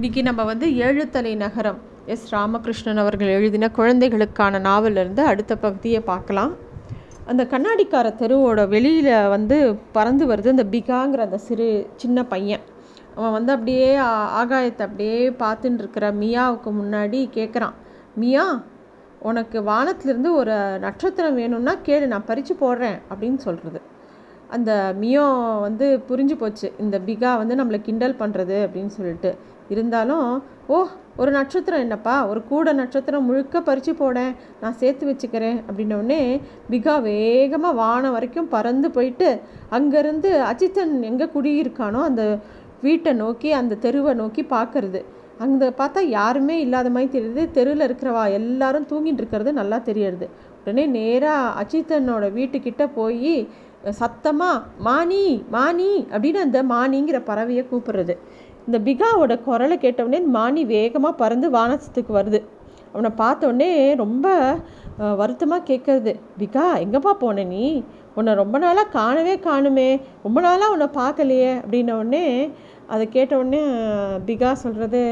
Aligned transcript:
இன்றைக்கி 0.00 0.22
நம்ம 0.26 0.42
வந்து 0.48 0.66
ஏழுத்தலை 0.84 1.30
நகரம் 1.42 1.80
எஸ் 2.12 2.28
ராமகிருஷ்ணன் 2.34 3.00
அவர்கள் 3.02 3.32
எழுதின 3.38 3.68
குழந்தைகளுக்கான 3.78 4.60
நாவலிருந்து 4.66 5.22
அடுத்த 5.30 5.52
பகுதியை 5.64 6.00
பார்க்கலாம். 6.06 6.52
அந்த 7.30 7.42
கண்ணாடிக்கார 7.50 8.12
தெருவோட 8.20 8.62
வெளியில் 8.74 9.10
வந்து 9.34 9.58
பறந்து 9.96 10.26
வருது 10.30 10.54
அந்த 10.54 10.66
பிகாங்கிற 10.76 11.26
அந்த 11.28 11.40
சிறு 11.48 11.68
சின்ன 12.02 12.24
பையன். 12.32 12.64
அவன் 13.16 13.36
வந்து 13.36 13.54
அப்படியே 13.56 13.90
ஆகாயத்தை 14.40 14.86
அப்படியே 14.88 15.20
பார்த்துட்டு 15.44 15.82
இருக்கிற 15.84 16.08
மியாவுக்கு 16.22 16.72
முன்னாடி 16.80 17.20
கேட்குறான் 17.38 17.76
மியா 18.22 18.46
உனக்கு 19.30 19.60
வானத்துலேருந்து 19.70 20.32
ஒரு 20.40 20.56
நட்சத்திரம் 20.88 21.38
வேணும்னா 21.42 21.76
கேளு 21.90 22.12
நான் 22.14 22.28
பறித்து 22.32 22.56
போடுறேன் 22.64 22.98
அப்படின்னு 23.10 23.40
சொல்கிறது 23.48 23.82
அந்த 24.56 24.72
மியோ 25.00 25.24
வந்து 25.68 25.86
புரிஞ்சு 26.06 26.34
போச்சு 26.38 26.68
இந்த 26.84 26.96
பிகா 27.08 27.32
வந்து 27.40 27.54
நம்மளை 27.58 27.78
கிண்டல் 27.88 28.20
பண்ணுறது 28.24 28.56
அப்படின்னு 28.66 28.92
சொல்லிட்டு. 28.98 29.30
இருந்தாலும் 29.74 30.26
ஓ 30.74 30.78
ஒரு 31.20 31.30
நட்சத்திரம் 31.36 31.82
என்னப்பா? 31.84 32.14
ஒரு 32.30 32.40
கூட 32.50 32.72
நட்சத்திரம் 32.80 33.26
முழுக்க 33.28 33.60
பறித்து 33.68 33.92
போடேன். 34.00 34.32
நான் 34.60 34.76
சேர்த்து 34.82 35.04
வச்சுக்கிறேன். 35.08 35.58
அப்படின்னோடனே 35.68 36.20
பிகா 36.72 36.94
வேகமாக 37.08 37.78
வானம் 37.80 38.14
வரைக்கும் 38.16 38.52
பறந்து 38.54 38.90
போயிட்டு 38.96 39.28
அங்கேருந்து 39.78 40.30
அஜித்தன் 40.50 40.94
எங்கே 41.10 41.26
குடியிருக்கானோ 41.34 42.02
அந்த 42.10 42.24
வீட்டை 42.86 43.12
நோக்கி 43.22 43.48
அந்த 43.60 43.78
தெருவை 43.86 44.12
நோக்கி 44.20 44.44
பார்க்கறது 44.54 45.00
அங்கே 45.44 45.66
பார்த்தா 45.80 46.00
யாருமே 46.18 46.56
இல்லாத 46.64 46.88
மாதிரி 46.94 47.10
தெரியுது. 47.16 47.42
தெருவில் 47.56 47.86
இருக்கிறவா 47.88 48.24
எல்லாரும் 48.38 48.88
தூங்கிட்டு 48.90 49.22
இருக்கிறது 49.22 49.52
நல்லா 49.60 49.78
தெரியறது. 49.88 50.26
உடனே 50.60 50.84
நேராக 50.98 51.52
அஜித்தனோட 51.62 52.24
வீட்டுக்கிட்ட 52.38 52.84
போய் 52.98 53.34
சத்தமாக 54.00 54.64
மானி 54.86 55.22
மானி 55.54 55.90
அப்படின்னு 56.12 56.40
அந்த 56.46 56.58
மானிங்கிற 56.72 57.18
பறவையை 57.28 57.62
கூப்பிடுறது. 57.70 58.14
இந்த 58.66 58.78
பிகாவோட 58.88 59.34
குரலை 59.46 59.76
கேட்டவுடனே 59.84 60.20
மானி 60.36 60.62
வேகமாக 60.74 61.20
பறந்து 61.22 61.48
வானத்துக்கு 61.56 62.12
வருது. 62.18 62.40
அவனை 62.92 63.10
பார்த்தோடனே 63.22 63.70
ரொம்ப 64.02 64.26
வருத்தமாக 65.20 65.66
கேட்குறது 65.70 66.12
பிகா 66.40 66.64
எங்கேப்பா 66.84 67.12
போன 67.22 67.44
நீ? 67.52 67.66
உன்னை 68.18 68.32
ரொம்ப 68.40 68.56
நாளாக 68.58 68.92
காணவே 68.98 69.34
காணுமே. 69.48 69.90
ரொம்ப 70.22 70.38
நாளாக 70.46 70.74
உன்னை 70.74 70.88
பார்க்கலையே. 71.00 71.52
அப்படின்னோடனே 71.62 72.24
அதை 72.92 73.04
கேட்டவுடனே 73.16 73.62
பிகா 74.28 74.50
சொல்கிறது 74.64 75.02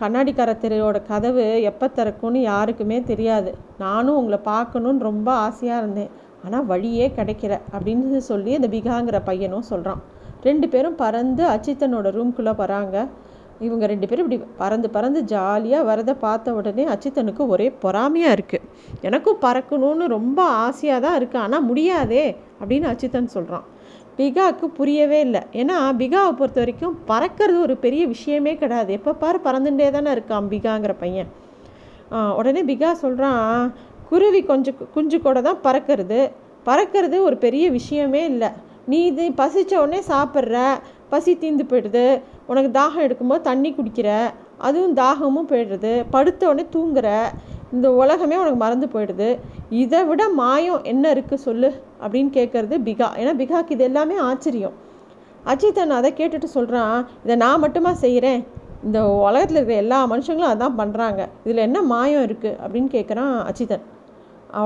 கண்ணாடிக்கார 0.00 0.50
தெருவோட 0.62 0.98
கதவு 1.10 1.44
எப்போ 1.70 1.86
திறக்கும்னு 1.96 2.40
யாருக்குமே 2.52 2.98
தெரியாது. 3.10 3.50
நானும் 3.84 4.18
உங்களை 4.20 4.38
பார்க்கணுன்னு 4.52 5.08
ரொம்ப 5.10 5.28
ஆசையாக 5.46 5.80
இருந்தேன். 5.82 6.10
ஆனால் 6.44 6.66
வழியே 6.72 7.06
கிடைக்கல. 7.18 7.54
அப்படின்னு 7.74 8.22
சொல்லி 8.30 8.52
அந்த 8.58 8.68
பிகாங்கிற 8.76 9.18
பையனும் 9.30 9.70
சொல்கிறான் 9.72 10.02
ரெண்டு 10.48 10.66
பேரும் 10.72 10.96
பறந்து 11.02 11.42
அச்சித்தனோட 11.54 12.08
ரூம்குள்ளே 12.16 12.52
வராங்க. 12.62 12.96
இவங்க 13.66 13.84
ரெண்டு 13.90 14.06
பேரும் 14.08 14.24
இப்படி 14.26 14.38
பறந்து 14.62 14.88
பறந்து 14.94 15.20
ஜாலியாக 15.32 15.88
வரதை 15.90 16.14
பார்த்த 16.24 16.54
உடனே 16.60 16.84
அச்சித்தனுக்கு 16.94 17.42
ஒரே 17.54 17.66
பொறாமையாக 17.84 18.36
இருக்குது 18.36 18.66
எனக்கும் 19.08 19.38
பறக்கணும்னு 19.44 20.06
ரொம்ப 20.16 20.40
ஆசையாக 20.66 20.98
தான் 21.04 21.16
இருக்குது 21.20 21.42
ஆனால் 21.44 21.64
முடியாதே 21.68 22.24
அப்படின்னு 22.60 22.88
அச்சித்தன் 22.92 23.32
சொல்கிறான் 23.36 23.66
பிகாவுக்கு 24.18 24.66
புரியவே 24.78 25.20
இல்லை. 25.26 25.40
ஏன்னா 25.60 25.76
பிகாவை 26.00 26.32
பொறுத்த 26.40 26.60
வரைக்கும் 26.62 26.98
பறக்கிறது 27.10 27.58
ஒரு 27.66 27.74
பெரிய 27.84 28.02
விஷயமே 28.12 28.52
கிடையாது. 28.60 28.90
எப்போ 28.98 29.12
பாரு 29.22 29.38
பறந்துட்டே 29.46 29.88
தானே 29.96 30.10
இருக்கான் 30.16 30.50
பிகாங்கிற 30.52 30.92
பையன். 31.04 31.30
உடனே 32.38 32.62
பிகா 32.70 32.90
சொல்கிறான் 33.04 33.72
குருவி 34.10 34.40
கொஞ்சம் 34.50 34.76
குஞ்சு 34.94 35.18
கூட 35.26 35.38
தான் 35.48 35.62
பறக்கிறது. 35.66 36.20
பறக்கிறது 36.68 37.16
ஒரு 37.28 37.36
பெரிய 37.46 37.64
விஷயமே 37.78 38.22
இல்லை. 38.32 38.50
நீ 38.92 38.98
இது 39.10 39.24
பசித்த 39.40 39.72
உடனே 39.82 40.00
சாப்பிட்ற. 40.12 40.62
பசி 41.12 41.32
தீந்து 41.42 41.64
போயிடுது. 41.70 42.06
உனக்கு 42.50 42.70
தாகம் 42.78 43.04
எடுக்கும்போது 43.06 43.46
தண்ணி 43.50 43.70
குடிக்கிற. 43.76 44.08
அதுவும் 44.66 44.96
தாகமும் 45.02 45.48
போயிடுறது 45.50 45.92
படுத்த 46.14 46.48
உடனே 46.50 46.64
தூங்குற. 46.74 47.08
இந்த 47.74 47.86
உலகமே 48.02 48.36
உனக்கு 48.40 48.60
மறந்து 48.64 48.86
போயிடுது. 48.94 49.28
இதை 49.82 50.00
விட 50.08 50.22
மாயம் 50.40 50.84
என்ன 50.92 51.12
இருக்குது 51.14 51.44
சொல்லு 51.46 51.70
அப்படின்னு 52.02 52.30
கேட்குறது 52.38 52.76
பிகா. 52.88 53.08
ஏன்னா 53.20 53.32
பிகாக்கு 53.42 53.74
இது 53.76 53.86
எல்லாமே 53.90 54.16
ஆச்சரியம். 54.30 54.76
அஜித்தன் 55.52 55.96
அதை 56.00 56.10
கேட்டுட்டு 56.20 56.48
சொல்கிறான் 56.56 56.96
இதை 57.24 57.34
நான் 57.44 57.62
மட்டுமா 57.64 57.90
செய்கிறேன் 58.04 58.42
இந்த 58.86 59.00
உலகத்தில் 59.26 59.58
இருக்கிற 59.58 59.82
எல்லா 59.82 59.98
மனுஷங்களும் 60.12 60.52
அதான் 60.52 60.78
பண்ணுறாங்க 60.80 61.20
இதில் 61.44 61.66
என்ன 61.66 61.78
மாயம் 61.92 62.24
இருக்குது 62.28 62.56
அப்படின்னு 62.62 62.90
கேட்குறான் 62.96 63.34
அஜித்தன் 63.50 63.84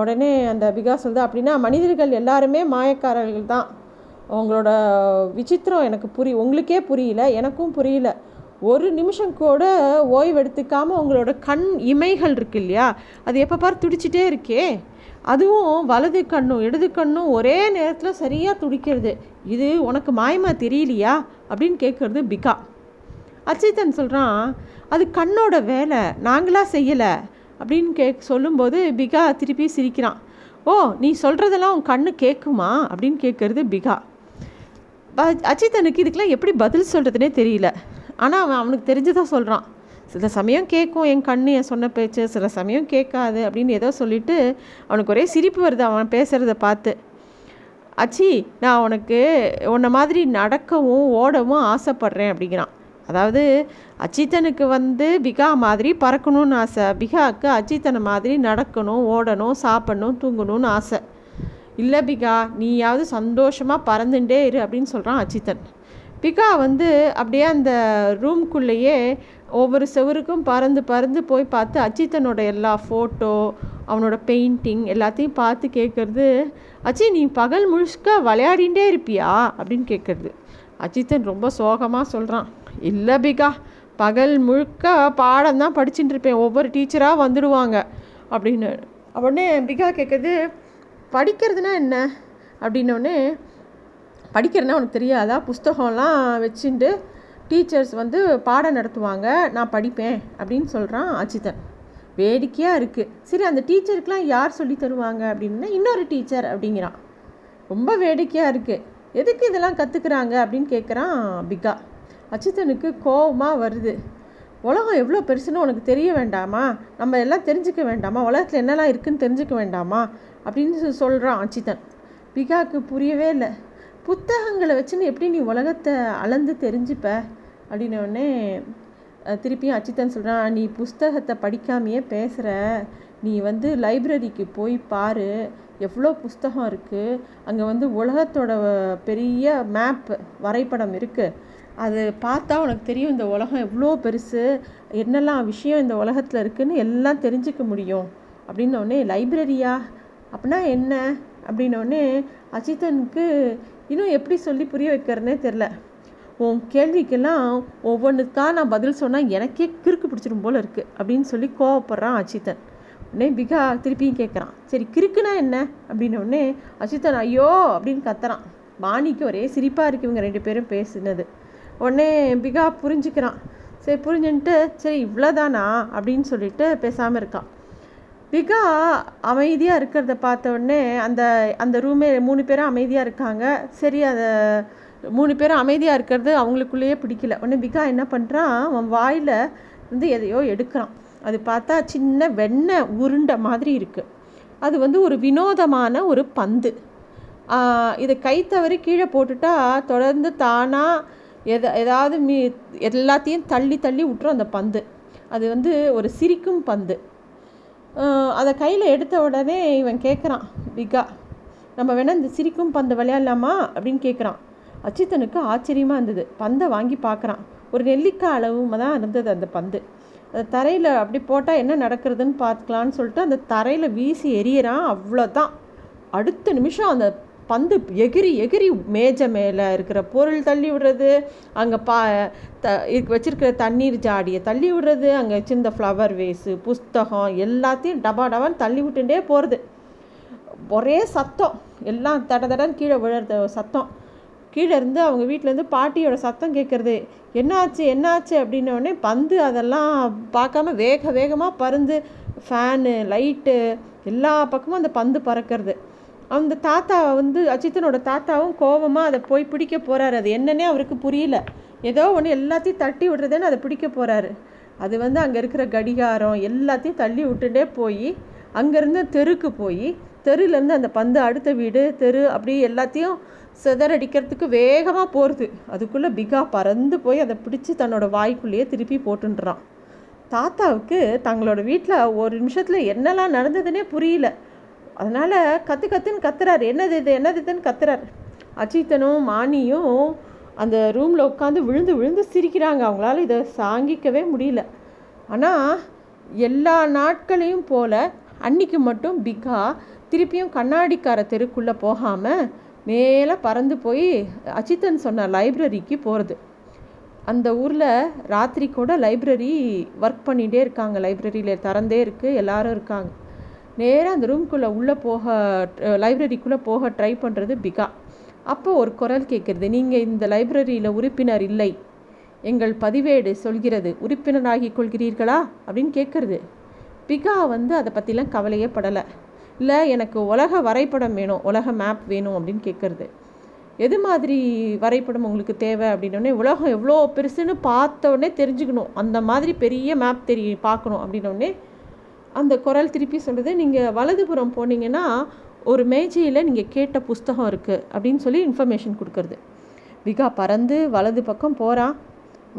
உடனே 0.03 0.31
அந்த 0.53 0.67
பிகா 0.77 0.95
சொல்லுது 1.03 1.21
அப்படின்னா 1.27 1.53
மனிதர்கள் 1.65 2.19
எல்லாருமே 2.21 2.61
மாயக்காரர்கள் 2.75 3.53
தான். 3.53 3.67
உங்களோட 4.31 4.69
விசித்திரம் 5.37 5.83
எனக்கு 5.83 6.09
புரி 6.17 6.33
உங்களுக்கே 6.33 6.81
புரியல 6.81 7.31
எனக்கும் 7.31 7.71
புரியல. 7.71 8.17
ஒரு 8.61 8.91
நிமிஷம் 8.91 9.35
கூட 9.35 9.65
ஓய்வெடுத்துக்காமல் 10.13 10.99
உங்களோட 11.03 11.39
கண் 11.39 11.65
இமைகள் 11.77 12.31
இருக்கு 12.31 12.59
இல்லையா? 12.59 12.97
அது 13.25 13.39
எப்போ 13.39 13.57
பார் 13.57 13.79
துடிச்சிட்டே 13.79 14.31
இருக்கே. 14.31 14.79
அதுவும் 15.23 15.87
வலது 15.87 16.27
கண்ணும் 16.27 16.61
இடது 16.61 16.91
கண்ணும் 16.91 17.29
ஒரே 17.29 17.71
நேரத்தில் 17.71 18.13
சரியாக 18.13 18.59
துடிக்கிறது. 18.59 19.17
இது 19.47 19.85
உனக்கு 19.85 20.13
மாயமாக 20.13 20.55
தெரியலையா? 20.59 21.25
அப்படின்னு 21.51 21.77
கேட்குறது 21.79 22.23
பிகா. 22.29 22.55
அச்சித்தன் 23.47 23.89
சொல்கிறான் 23.89 24.57
அது 24.89 25.09
கண்ணோட 25.13 25.65
வேலை 25.65 25.99
நாங்களாக 25.99 26.67
செய்யலை. 26.73 27.21
அப்படின்னு 27.67 27.93
கேக் 27.93 28.21
சொல்லும்போது 28.21 28.93
பிகா 28.97 29.37
திருப்பி 29.37 29.69
சிரிக்கிறான். 29.69 30.19
ஓ 30.65 30.93
நீ 31.01 31.15
சொல்கிறதெல்லாம் 31.23 31.83
உன் 31.83 31.83
கண்ணு 31.83 32.23
கேட்குமா 32.23 32.87
அப்படின்னு 32.95 33.17
கேட்குறது 33.21 33.63
பிகா. 33.71 33.99
அச்சித்தனுக்கு 35.19 36.03
இதுக்கெலாம் 36.03 36.29
எப்படி 36.29 36.53
பதில் 36.53 36.85
சொல்கிறதுனே 36.93 37.29
தெரியல. 37.41 37.75
ஆனால் 38.17 38.43
அவன் 38.43 38.57
அவனுக்கு 38.57 38.93
தெரிஞ்சுதான் 38.93 39.33
சொல்கிறான் 39.35 39.65
சில 40.07 40.29
சமயம் 40.29 40.67
கேட்கும் 40.67 41.03
என் 41.03 41.23
கண்ணு 41.23 41.45
என் 41.45 41.63
சொன்ன 41.63 41.89
பேச்சு. 41.89 42.29
சில 42.29 42.49
சமயம் 42.49 42.87
கேட்காது 42.87 43.51
அப்படின்னு 43.51 43.69
ஏதோ 43.69 43.91
சொல்லிவிட்டு 43.91 44.57
அவனுக்கு 44.87 45.13
ஒரே 45.13 45.25
சிரிப்பு 45.27 45.67
வருது 45.67 45.79
அவன் 45.79 46.09
பேசுகிறத 46.09 46.51
பார்த்து. 46.51 46.97
அச்சி 47.95 48.47
நான் 48.61 48.81
உனக்கு 48.81 49.19
உன்னை 49.65 49.91
மாதிரி 49.91 50.25
நடக்கவும் 50.25 51.07
ஓடவும் 51.13 51.75
ஆசைப்பட்றேன் 51.75 52.33
அப்படிங்கிறான். 52.33 52.73
அதாவது 53.07 53.67
அச்சித்தனுக்கு 54.07 54.67
வந்து 54.67 55.21
பிகா 55.23 55.55
மாதிரி 55.55 55.97
பறக்கணும்னு 56.01 56.55
ஆசை. 56.55 56.85
பிகாவுக்கு 56.85 57.47
அச்சித்தனை 57.47 58.01
மாதிரி 58.01 58.37
நடக்கணும் 58.39 59.05
ஓடணும் 59.15 59.51
சாப்பிடணும் 59.51 60.19
தூங்கணும்னு 60.21 60.67
ஆசை. 60.67 60.99
இல்லை 61.79 62.01
பிகா 62.01 62.37
நீயாவது 62.59 63.05
சந்தோஷமாக 63.07 63.87
பறந்துட்டே 63.89 64.39
இரு 64.45 64.59
அப்படின்னு 64.61 64.91
சொல்கிறான் 64.93 65.21
அச்சித்தன் 65.25 65.65
பிகா 66.23 66.47
வந்து 66.57 66.89
அப்படியே 67.15 67.43
அந்த 67.43 67.73
ரூம்குள்ளேயே 68.23 69.19
ஒவ்வொரு 69.51 69.87
செவருக்கும் 69.95 70.43
பறந்து 70.45 70.85
பறந்து 70.85 71.25
போய் 71.25 71.45
பார்த்து 71.45 71.81
அச்சித்தனோட 71.81 72.41
எல்லா 72.45 72.73
ஃபோட்டோ 72.85 73.35
அவனோட 73.89 74.17
பெயிண்டிங் 74.27 74.83
எல்லாத்தையும் 74.95 75.35
பார்த்து 75.35 75.69
கேட்குறது 75.69 76.27
அச்சி 76.83 77.11
நீ 77.11 77.27
பகல் 77.27 77.67
முழுக்க 77.69 78.21
விளையாடிகிட்டே 78.21 78.85
இருப்பியா? 78.93 79.31
அப்படின்னு 79.59 79.87
கேட்குறது. 79.89 80.31
அஜித்தன் 80.81 81.23
ரொம்ப 81.23 81.51
சோகமாக 81.51 82.05
சொல்கிறான் 82.05 82.49
இல்லை 82.81 83.15
பிகா 83.15 83.49
பகல் 83.97 84.39
முழுக்க 84.39 85.11
பாடம் 85.11 85.59
தான் 85.59 85.75
படிச்சுட்டு 85.75 86.13
இருப்பேன். 86.13 86.35
ஒவ்வொரு 86.35 86.69
டீச்சராக 86.69 87.23
வந்துடுவாங்க. 87.25 87.77
அப்படின்னு. 88.31 88.71
உடனே 89.15 89.47
பிகா 89.61 89.89
கேட்குறது 89.91 90.33
படிக்கிறதுனா 91.13 91.71
என்ன? 91.83 91.97
அப்படின்னோடனே 92.61 93.17
படிக்கிறதுனா 94.35 94.79
உனக்கு 94.79 94.97
தெரியாதா? 94.99 95.37
புஸ்தகம்லாம் 95.49 96.19
வச்சுட்டு 96.45 96.91
டீச்சர்ஸ் 97.51 97.93
வந்து 97.95 98.19
பாடம் 98.39 98.77
நடத்துவாங்க 98.77 99.27
நான் 99.51 99.73
படிப்பேன் 99.73 100.19
அப்படின்னு 100.39 100.69
சொல்கிறான் 100.75 101.11
அச்சித்தன் 101.21 101.61
வேடிக்கையாக 102.17 102.79
இருக்குது 102.81 103.09
சரி 103.23 103.45
அந்த 103.45 103.61
டீச்சருக்கெலாம் 103.69 104.27
யார் 104.35 104.59
சொல்லி 104.59 104.77
தருவாங்க 104.81 105.23
அப்படின்னா 105.33 105.69
இன்னொரு 105.79 106.05
டீச்சர் 106.07 106.45
அப்படிங்கிறான். 106.45 106.97
ரொம்ப 107.69 107.91
வேடிக்கையாக 107.97 108.53
இருக்குது 108.53 108.85
எதுக்கு 109.13 109.45
இதெல்லாம் 109.49 109.79
கற்றுக்குறாங்க 109.81 110.35
அப்படின்னு 110.45 110.69
கேட்குறான் 110.75 111.17
பிகா. 111.51 111.75
அச்சித்தனுக்கு 112.35 112.89
கோபமாக 113.03 113.69
வருது. 113.69 113.95
உலகம் 114.63 115.01
எவ்வளோ 115.03 115.21
பெருசுன்னு 115.29 115.65
உனக்கு 115.65 115.83
தெரிய 115.83 116.13
வேண்டாமா? 116.13 116.63
நம்ம 116.99 117.19
எல்லாம் 117.19 117.45
தெரிஞ்சுக்க 117.45 117.83
வேண்டாமா? 117.85 118.21
உலகத்தில் 118.23 118.61
என்னெல்லாம் 118.63 118.91
இருக்குதுன்னு 118.93 119.23
தெரிஞ்சுக்க 119.25 119.55
வேண்டாமா? 119.55 120.01
அப்படின்னு 120.47 120.93
சொல்கிறான் 121.03 121.41
அச்சித்தன் 121.45 121.83
பிகாவுக்கு 122.35 122.79
புரியவே 122.93 123.29
இல்லை. 123.35 123.51
புத்தகங்களை 124.09 124.75
வச்சுன்னு 124.79 125.09
எப்படி 125.11 125.29
நீ 125.37 125.41
உலகத்தை 125.53 125.95
அளந்து 126.25 126.53
தெரிஞ்சுப்ப? 126.67 127.09
அப்படின்னோடனே 127.71 128.29
திருப்பியும் 129.43 129.77
அச்சித்தன் 129.77 130.15
சொல்கிறான் 130.15 130.55
நீ 130.59 130.63
புஸ்தகத்தை 130.79 131.35
படிக்காமையே 131.45 132.01
பேசுகிற 132.13 132.49
நீ 133.25 133.33
வந்து 133.49 133.69
லைப்ரரிக்கு 133.85 134.45
போய் 134.59 134.77
பாரு. 134.93 135.31
எவ்வளோ 135.87 136.11
புஸ்தகம் 136.23 136.69
இருக்குது 136.71 137.19
அங்கே 137.49 137.65
வந்து 137.71 137.87
உலகத்தோட 138.01 138.53
பெரிய 139.09 139.55
மேப் 139.77 140.09
வரைபடம் 140.47 140.95
இருக்குது 141.01 141.35
அது 141.85 142.01
பார்த்தா 142.25 142.55
உனக்கு 142.63 142.83
தெரியும் 142.89 143.13
இந்த 143.15 143.27
உலகம் 143.35 143.65
எவ்வளோ 143.67 143.91
பெருசு. 144.05 144.45
என்னெல்லாம் 145.03 145.43
விஷயம் 145.53 145.83
இந்த 145.85 145.97
உலகத்தில் 146.03 146.41
இருக்குதுன்னு 146.43 146.83
எல்லாம் 146.85 147.23
தெரிஞ்சுக்க 147.27 147.65
முடியும். 147.73 148.09
அப்படின்னோடனே 148.49 148.99
லைப்ரரியா? 149.13 149.75
அப்படின்னா 150.33 150.67
என்ன? 150.69 150.95
அப்படின்னோடனே 151.49 152.03
அஜித்தனுக்கு 152.53 153.25
இன்னும் 153.89 154.09
எப்படி 154.09 154.37
சொல்லி 154.37 154.65
புரிய 154.65 154.91
வைக்கிறதுனே 154.91 155.35
தெரில 155.41 155.67
உன் 156.39 156.63
கேள்விக்கெல்லாம் 156.73 157.45
ஒவ்வொன்றுக்கா 157.83 158.53
நான் 158.53 158.69
பதில் 158.69 158.93
சொன்னால் 158.93 159.29
எனக்கே 159.29 159.71
கிறுக்கு 159.85 160.07
பிடிச்சிரும் 160.09 160.41
போல் 160.41 160.55
இருக்குது 160.55 160.87
அப்படின்னு 160.99 161.21
சொல்லி 161.23 161.51
கோவப்படுறான் 161.59 162.19
அச்சித்தன் 162.21 162.61
உடனே 163.13 163.31
பிகா 163.31 163.61
திருப்பியும் 163.85 164.19
கேட்குறான் 164.19 164.53
சரி 164.67 164.87
கிறுக்குனா 164.95 165.37
என்ன? 165.37 165.57
அப்படின்னோடனே 165.89 166.43
அஜித்தன் 166.81 167.15
ஐயோ! 167.15 167.49
அப்படின்னு 167.77 168.03
கத்துறான். 168.03 168.45
வாணிக்கு 168.83 169.25
ஒரே 169.25 169.47
சிரிப்பாக 169.55 169.87
இருக்கு 169.87 170.07
இவங்க 170.07 170.21
ரெண்டு 170.21 170.41
பேரும் 170.41 170.71
பேசினது. 170.71 171.25
உடனே 171.79 172.09
பிகா 172.37 172.73
புரிஞ்சுக்கிறான். 172.83 173.39
சரி 173.79 174.01
புரிஞ்சுன்ட்டு 174.03 174.55
சரி 174.77 175.07
இவ்வளோதானா 175.07 175.65
அப்படின்னு 175.97 176.21
சொல்லிட்டு 176.23 176.79
பேசாமல் 176.79 177.21
இருக்கான். 177.23 177.49
விகா 178.33 178.63
அமைதியாக 179.31 179.79
இருக்கிறத 179.81 180.15
பார்த்த 180.25 180.51
உடனே 180.55 180.81
அந்த 181.05 181.23
அந்த 181.65 181.77
ரூமே 181.85 182.09
மூணு 182.27 182.43
பேரும் 182.49 182.71
அமைதியாக 182.73 183.07
இருக்காங்க. 183.07 183.45
சரி 183.81 184.01
அதை 184.11 184.27
மூணு 185.19 185.33
பேரும் 185.41 185.61
அமைதியாக 185.63 185.99
இருக்கிறது 185.99 186.31
அவங்களுக்குள்ளேயே 186.41 186.97
பிடிக்கல. 187.05 187.39
உடனே 187.43 187.59
விகா 187.65 187.83
என்ன 187.93 188.05
பண்ணுறான் 188.13 188.55
அவன் 188.69 188.89
வாயில் 188.97 189.35
வந்து 189.91 190.07
எதையோ 190.17 190.41
எடுக்கிறான். 190.53 190.93
அது 191.29 191.39
பார்த்தா 191.51 191.77
சின்ன 191.95 192.29
வெண்ணெய் 192.41 192.87
உருண்டை 193.05 193.37
மாதிரி 193.49 193.73
இருக்குது 193.81 194.11
அது 194.67 194.77
வந்து 194.85 194.99
ஒரு 195.07 195.17
வினோதமான 195.27 196.05
ஒரு 196.13 196.23
பந்து. 196.39 196.71
இதை 198.05 198.15
கை 198.29 198.39
தவறி 198.47 198.77
கீழே 198.87 199.07
போட்டுட்டா 199.13 199.53
தொடர்ந்து 199.93 200.31
தானாக 200.45 201.05
எதை 201.55 201.69
ஏதாவது 201.83 202.17
மீ 202.29 202.37
எல்லாத்தையும் 202.89 203.47
தள்ளி 203.53 203.77
தள்ளி 203.87 204.03
விட்டுரும் 204.05 204.37
அந்த 204.37 204.47
பந்து. 204.57 204.81
அது 205.35 205.45
வந்து 205.55 205.73
ஒரு 205.99 206.09
சிரிக்கும் 206.19 206.65
பந்து. 206.71 206.97
அதை 208.35 208.55
கையில் 208.55 208.81
எடுத்த 208.81 209.23
உடனே 209.23 209.79
இவன் 209.79 209.99
கேட்குறான் 209.99 210.45
பிகா 210.77 211.07
நம்ம 211.77 211.95
வேணால் 211.95 212.19
இந்த 212.21 212.29
சிரிக்கும் 212.29 212.71
பந்து 212.71 212.95
விளையாடலாமா 212.95 213.53
அப்படின்னு 213.75 214.01
கேட்குறான் 214.03 214.39
அச்சித்தனுக்கு 214.85 215.37
ஆச்சரியமாக 215.37 216.03
இருந்தது. 216.03 216.29
பந்தை 216.37 216.69
வாங்கி 216.69 216.99
பார்க்குறான் 217.03 217.39
ஒரு 217.71 217.85
நெல்லிக்காய் 217.85 218.35
அளவு 218.35 218.79
தான் 218.79 218.97
இருந்தது 218.97 219.31
அந்த 219.31 219.47
பந்து. 219.47 219.83
அந்த 220.33 220.43
தரையில் 220.43 220.85
அப்படி 220.85 221.19
போட்டால் 221.19 221.57
என்ன 221.57 221.89
நடக்கிறதுன்னு 221.89 222.37
பார்த்துக்கலான்னு 222.39 222.89
சொல்லிட்டு 222.89 223.21
அந்த 223.21 223.37
தரையில் 223.37 223.93
வீசி 223.93 224.43
எரியறான் 224.43 224.85
அவ்வளோதான் 224.93 225.51
அடுத்த 226.11 226.53
நிமிஷம் 226.53 226.89
அந்த 226.89 227.07
பந்து 227.51 227.77
எகிரி 228.05 228.31
எகிரி 228.45 228.69
மேஜை 228.97 229.27
மேலே 229.37 229.67
இருக்கிற 229.77 229.99
பொருள் 230.15 230.47
தள்ளி 230.49 230.69
விடுறது 230.73 231.11
அங்கே 231.61 231.79
பா 231.89 231.99
த 232.65 232.75
வச்சிருக்கிற 233.15 233.51
தண்ணீர் 233.65 233.99
ஜாடியை 234.07 234.41
தள்ளி 234.49 234.71
விடுறது 234.75 235.11
அங்கே 235.21 235.35
வச்சிருந்த 235.39 235.73
ஃப்ளவர் 235.77 236.15
வேஸு 236.21 236.55
புஸ்தகம் 236.69 237.31
எல்லாத்தையும் 237.47 238.03
டபா 238.07 238.27
டபான்னு 238.35 238.63
தள்ளி 238.65 238.83
விட்டுட்டே 238.87 239.21
போகிறது 239.33 239.59
ஒரே 240.77 240.99
சத்தம். 241.17 241.55
எல்லாம் 241.91 242.25
தட 242.31 242.45
தடன்னு 242.53 242.79
கீழே 242.81 242.97
விழுறது 243.03 243.37
சத்தம். 243.57 243.89
கீழே 244.55 244.75
இருந்து 244.77 245.01
அவங்க 245.07 245.25
வீட்டிலேருந்து 245.31 245.67
பாட்டியோட 245.75 246.17
சத்தம் 246.25 246.55
கேட்குறது 246.57 246.95
என்னாச்சு 247.41 247.83
என்னாச்சு? 247.95 248.35
அப்படின்னோடனே 248.43 248.93
பந்து 249.07 249.37
அதெல்லாம் 249.49 249.93
பார்க்காம 250.37 250.75
வேக 250.85 251.11
வேகமாக 251.19 251.59
பருந்து 251.63 251.97
ஃபேனு 252.47 252.95
லைட்டு 253.13 253.57
எல்லா 254.13 254.33
பக்கமும் 254.53 254.81
அந்த 254.81 254.91
பந்து 254.99 255.21
பறக்கிறது. 255.29 255.75
அந்த 256.37 256.59
தாத்தா 256.67 256.97
வந்து 257.21 257.41
அஜித்தனோட 257.55 257.99
தாத்தாவும் 258.09 258.55
கோபமாக 258.63 259.09
அதை 259.11 259.21
போய் 259.29 259.51
பிடிக்க 259.53 259.77
போகிறாரு 259.77 260.17
அது 260.21 260.31
என்னன்னே 260.39 260.65
அவருக்கு 260.71 260.97
புரியல. 261.05 261.37
ஏதோ 261.91 262.05
ஒன்று 262.17 262.35
எல்லாத்தையும் 262.37 262.83
தட்டி 262.83 263.07
விடுறதுன்னு 263.11 263.49
அதை 263.51 263.59
பிடிக்க 263.65 263.87
போகிறாரு 263.89 264.31
அது 264.85 264.95
வந்து 265.05 265.19
அங்கே 265.21 265.39
இருக்கிற 265.43 265.63
கடிகாரம் 265.75 266.37
எல்லாத்தையும் 266.49 267.01
தள்ளி 267.03 267.23
விட்டுட்டே 267.25 267.65
போய் 267.79 268.09
அங்கேருந்து 268.61 269.01
தெருக்கு 269.17 269.49
போய் 269.63 269.87
தெருலேருந்து 270.27 270.77
அந்த 270.79 270.89
பந்து 270.99 271.19
அடுத்த 271.21 271.51
வீடு 271.61 271.83
தெரு 272.03 272.23
அப்படி 272.35 272.55
எல்லாத்தையும் 272.69 273.17
சிதறடிக்கிறதுக்கு 273.65 274.47
வேகமாக 274.49 275.07
போகிறது 275.17 275.47
அதுக்குள்ளே 275.75 276.09
பிகா 276.19 276.41
பறந்து 276.51 276.97
போய் 277.07 277.23
அதை 277.25 277.37
பிடிச்சி 277.45 277.73
தன்னோட 277.79 278.07
வாய்க்குள்ளேயே 278.17 278.65
திருப்பி 278.73 278.99
போட்டுன்றான். 279.07 279.63
தாத்தாவுக்கு 280.35 280.99
தங்களோட 281.25 281.61
வீட்டில் 281.71 282.13
ஒரு 282.23 282.35
நிமிஷத்தில் 282.41 282.81
என்னெல்லாம் 282.93 283.35
நடந்ததுன்னே 283.39 283.83
புரியல. 283.95 284.29
அதனால் 285.01 285.37
கற்று 285.69 285.87
கற்றுன்னு 285.89 286.25
கத்துறாரு. 286.27 286.65
என்னது 286.73 286.97
இது? 287.03 287.11
என்னது 287.19 287.41
இதுன்னு 287.43 287.67
கத்துறாரு. 287.69 288.07
அஜித்தனும் 288.63 289.27
மானியும் 289.31 289.99
அந்த 290.63 290.77
ரூமில் 290.97 291.29
உட்காந்து 291.31 291.61
விழுந்து 291.69 291.93
விழுந்து 291.99 292.23
சிரிக்கிறாங்க. 292.33 292.83
அவங்களால 292.89 293.23
இதை 293.27 293.39
சாங்கிக்கவே 293.59 294.23
முடியல. 294.33 294.63
ஆனால் 295.35 295.83
எல்லா 296.49 296.77
நாட்களையும் 296.99 297.67
போல் 297.71 298.01
அன்னைக்கு 298.47 298.79
மட்டும் 298.89 299.17
பிகா 299.27 299.61
திருப்பியும் 300.11 300.53
கண்ணாடிக்கார 300.57 301.21
தெருக்குள்ளே 301.33 301.75
போகாமல் 301.85 302.43
மேலே 302.91 303.35
பறந்து 303.47 303.77
போய் 303.85 304.07
அஜித்தன் 304.61 305.03
சொன்ன 305.07 305.27
லைப்ரரிக்கு 305.37 305.97
போகிறது 306.07 306.35
அந்த 307.31 307.49
ஊரில் 307.63 307.91
ராத்திரி 308.35 308.67
கூட 308.77 308.93
லைப்ரரி 309.05 309.55
ஒர்க் 310.05 310.23
பண்ணிகிட்டே 310.29 310.61
இருக்காங்க. 310.65 310.97
லைப்ரரியில் 311.07 311.63
திறந்தே 311.65 311.99
இருக்குது 312.05 312.39
எல்லாரும் 312.43 312.75
இருக்காங்க. 312.77 313.11
நேராக 313.81 314.15
அந்த 314.17 314.27
ரூம்குள்ளே 314.31 314.69
உள்ளே 314.79 314.95
போக 315.07 315.25
லைப்ரரிக்குள்ளே 316.05 316.59
போக 316.69 316.91
ட்ரை 316.99 317.13
பண்ணுறது 317.25 317.55
பிகா. 317.65 317.87
அப்போ 318.53 318.71
ஒரு 318.83 318.93
குரல் 319.01 319.31
கேட்குறது 319.33 319.67
நீங்கள் 319.75 320.05
இந்த 320.09 320.25
லைப்ரரியில் 320.33 320.89
உறுப்பினர் 320.99 321.45
இல்லை. 321.51 321.71
எங்கள் 322.51 322.73
பதிவேடு 322.83 323.31
சொல்கிறது 323.45 323.91
உறுப்பினராகி 324.07 324.69
கொள்கிறீர்களா? 324.79 325.39
அப்படின்னு 325.67 325.93
கேட்குறது. 325.99 326.39
பிகா 327.09 327.35
வந்து 327.55 327.75
அதை 327.81 327.91
பற்றிலாம் 327.97 328.33
கவலையே 328.35 328.69
படலை. 328.77 329.03
இல்லை 329.61 329.79
எனக்கு 329.95 330.19
உலக 330.33 330.61
வரைபடம் 330.67 331.17
வேணும் 331.21 331.45
உலக 331.51 331.73
மேப் 331.81 332.03
வேணும் 332.13 332.37
அப்படின்னு 332.39 332.63
கேட்குறது. 332.69 333.07
எது 333.87 333.97
மாதிரி 334.05 334.37
வரைபடம் 334.83 335.27
உங்களுக்கு 335.29 335.55
தேவை? 335.67 335.87
அப்படின்னோடனே 335.95 336.33
உலகம் 336.43 336.73
எவ்வளோ 336.77 336.97
பெருசுன்னு 337.17 337.55
பார்த்த 337.71 338.11
உடனே 338.15 338.31
தெரிஞ்சுக்கணும். 338.41 338.93
அந்த 339.03 339.19
மாதிரி 339.31 339.53
பெரிய 339.65 339.97
மேப் 340.03 340.29
தெரிய 340.31 340.57
பார்க்கணும் 340.69 341.03
அப்படின்னோடனே 341.05 341.51
அந்த 342.39 342.55
குரல் 342.67 342.93
திருப்பி 342.95 343.19
சொல்கிறது 343.27 343.53
நீங்கள் 343.61 343.95
வலதுபுறம் 343.99 344.53
போனீங்கன்னா 344.57 345.05
ஒரு 345.71 345.83
மேஜையில் 345.93 346.47
நீங்கள் 346.49 346.73
கேட்ட 346.75 346.99
புஸ்தகம் 347.09 347.49
இருக்குது 347.51 347.85
அப்படின்னு 347.95 348.21
சொல்லி 348.27 348.41
இன்ஃபர்மேஷன் 348.49 348.99
கொடுக்குறது. 349.01 349.37
விகா 350.07 350.27
பறந்து 350.41 350.77
வலது 350.95 351.23
பக்கம் 351.31 351.59
போகிறான் 351.63 351.95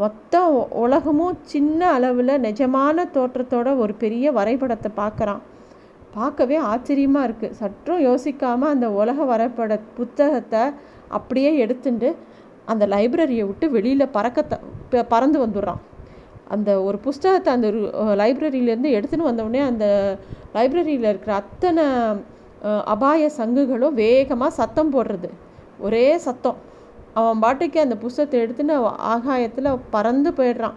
மொத்தம் 0.02 0.56
உலகமும் 0.82 1.38
சின்ன 1.54 1.82
அளவில் 1.98 2.34
நிஜமான 2.48 3.06
தோற்றத்தோட 3.16 3.70
ஒரு 3.84 3.94
பெரிய 4.04 4.32
வரைபடத்தை 4.38 4.90
பார்க்குறான். 5.02 5.42
பார்க்கவே 6.18 6.58
ஆச்சரியமாக 6.72 7.28
இருக்குது 7.28 7.58
சற்றும் 7.62 8.04
யோசிக்காமல் 8.08 8.74
அந்த 8.74 8.88
உலக 9.02 9.26
வரைபட 9.32 9.74
புத்தகத்தை 9.98 10.64
அப்படியே 11.18 11.52
எடுத்துட்டு 11.64 12.10
அந்த 12.72 12.84
லைப்ரரியை 12.94 13.46
விட்டு 13.50 13.66
வெளியில் 13.76 14.14
பறக்க 14.16 14.60
பறந்து 15.14 15.38
வந்துடுறான். 15.44 15.82
அந்த 16.56 16.70
ஒரு 16.88 16.98
புஸ்தகத்தை 17.06 17.52
அந்த 17.58 17.70
லைப்ரரியிலேருந்து 18.22 18.96
எடுத்துன்னு 18.98 19.30
வந்தவுடனே 19.30 19.62
அந்த 19.72 19.86
லைப்ரரியில் 20.56 21.10
இருக்கிற 21.12 21.34
அத்தனை 21.42 21.86
அபாய 22.94 23.30
சங்குகளும் 23.40 24.00
வேகமாக 24.04 24.58
சத்தம் 24.60 24.94
போடுறது. 24.96 25.30
ஒரே 25.86 26.06
சத்தம். 26.28 26.58
அவன் 27.20 27.42
பாட்டுக்கு 27.44 27.80
அந்த 27.86 27.96
புஸ்தகத்தை 28.04 28.40
எடுத்துன்னு 28.46 28.76
ஆகாயத்தில் 29.14 29.70
பறந்து 29.96 30.32
போயிடுறான். 30.40 30.76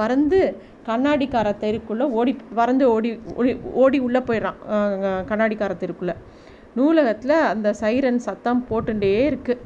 பறந்து 0.00 0.40
கண்ணாடிக்கார 0.88 1.48
தெருக்குள்ளே 1.64 2.06
ஓடி 2.18 2.32
பறந்து 2.58 2.84
ஓடி 2.94 3.10
ஓடி 3.40 3.52
ஓடி 3.82 3.98
உள்ளே 4.06 4.20
போயிடுறான் 4.28 4.58
கண்ணாடிக்கார 5.30 5.72
தெருக்குள்ளே. 5.82 6.14
நூலகத்தில் 6.78 7.36
அந்த 7.52 7.68
சைரன் 7.80 8.20
சத்தம் 8.26 8.62
போட்டுட்டே 8.70 9.12
இருக்குது 9.30 9.62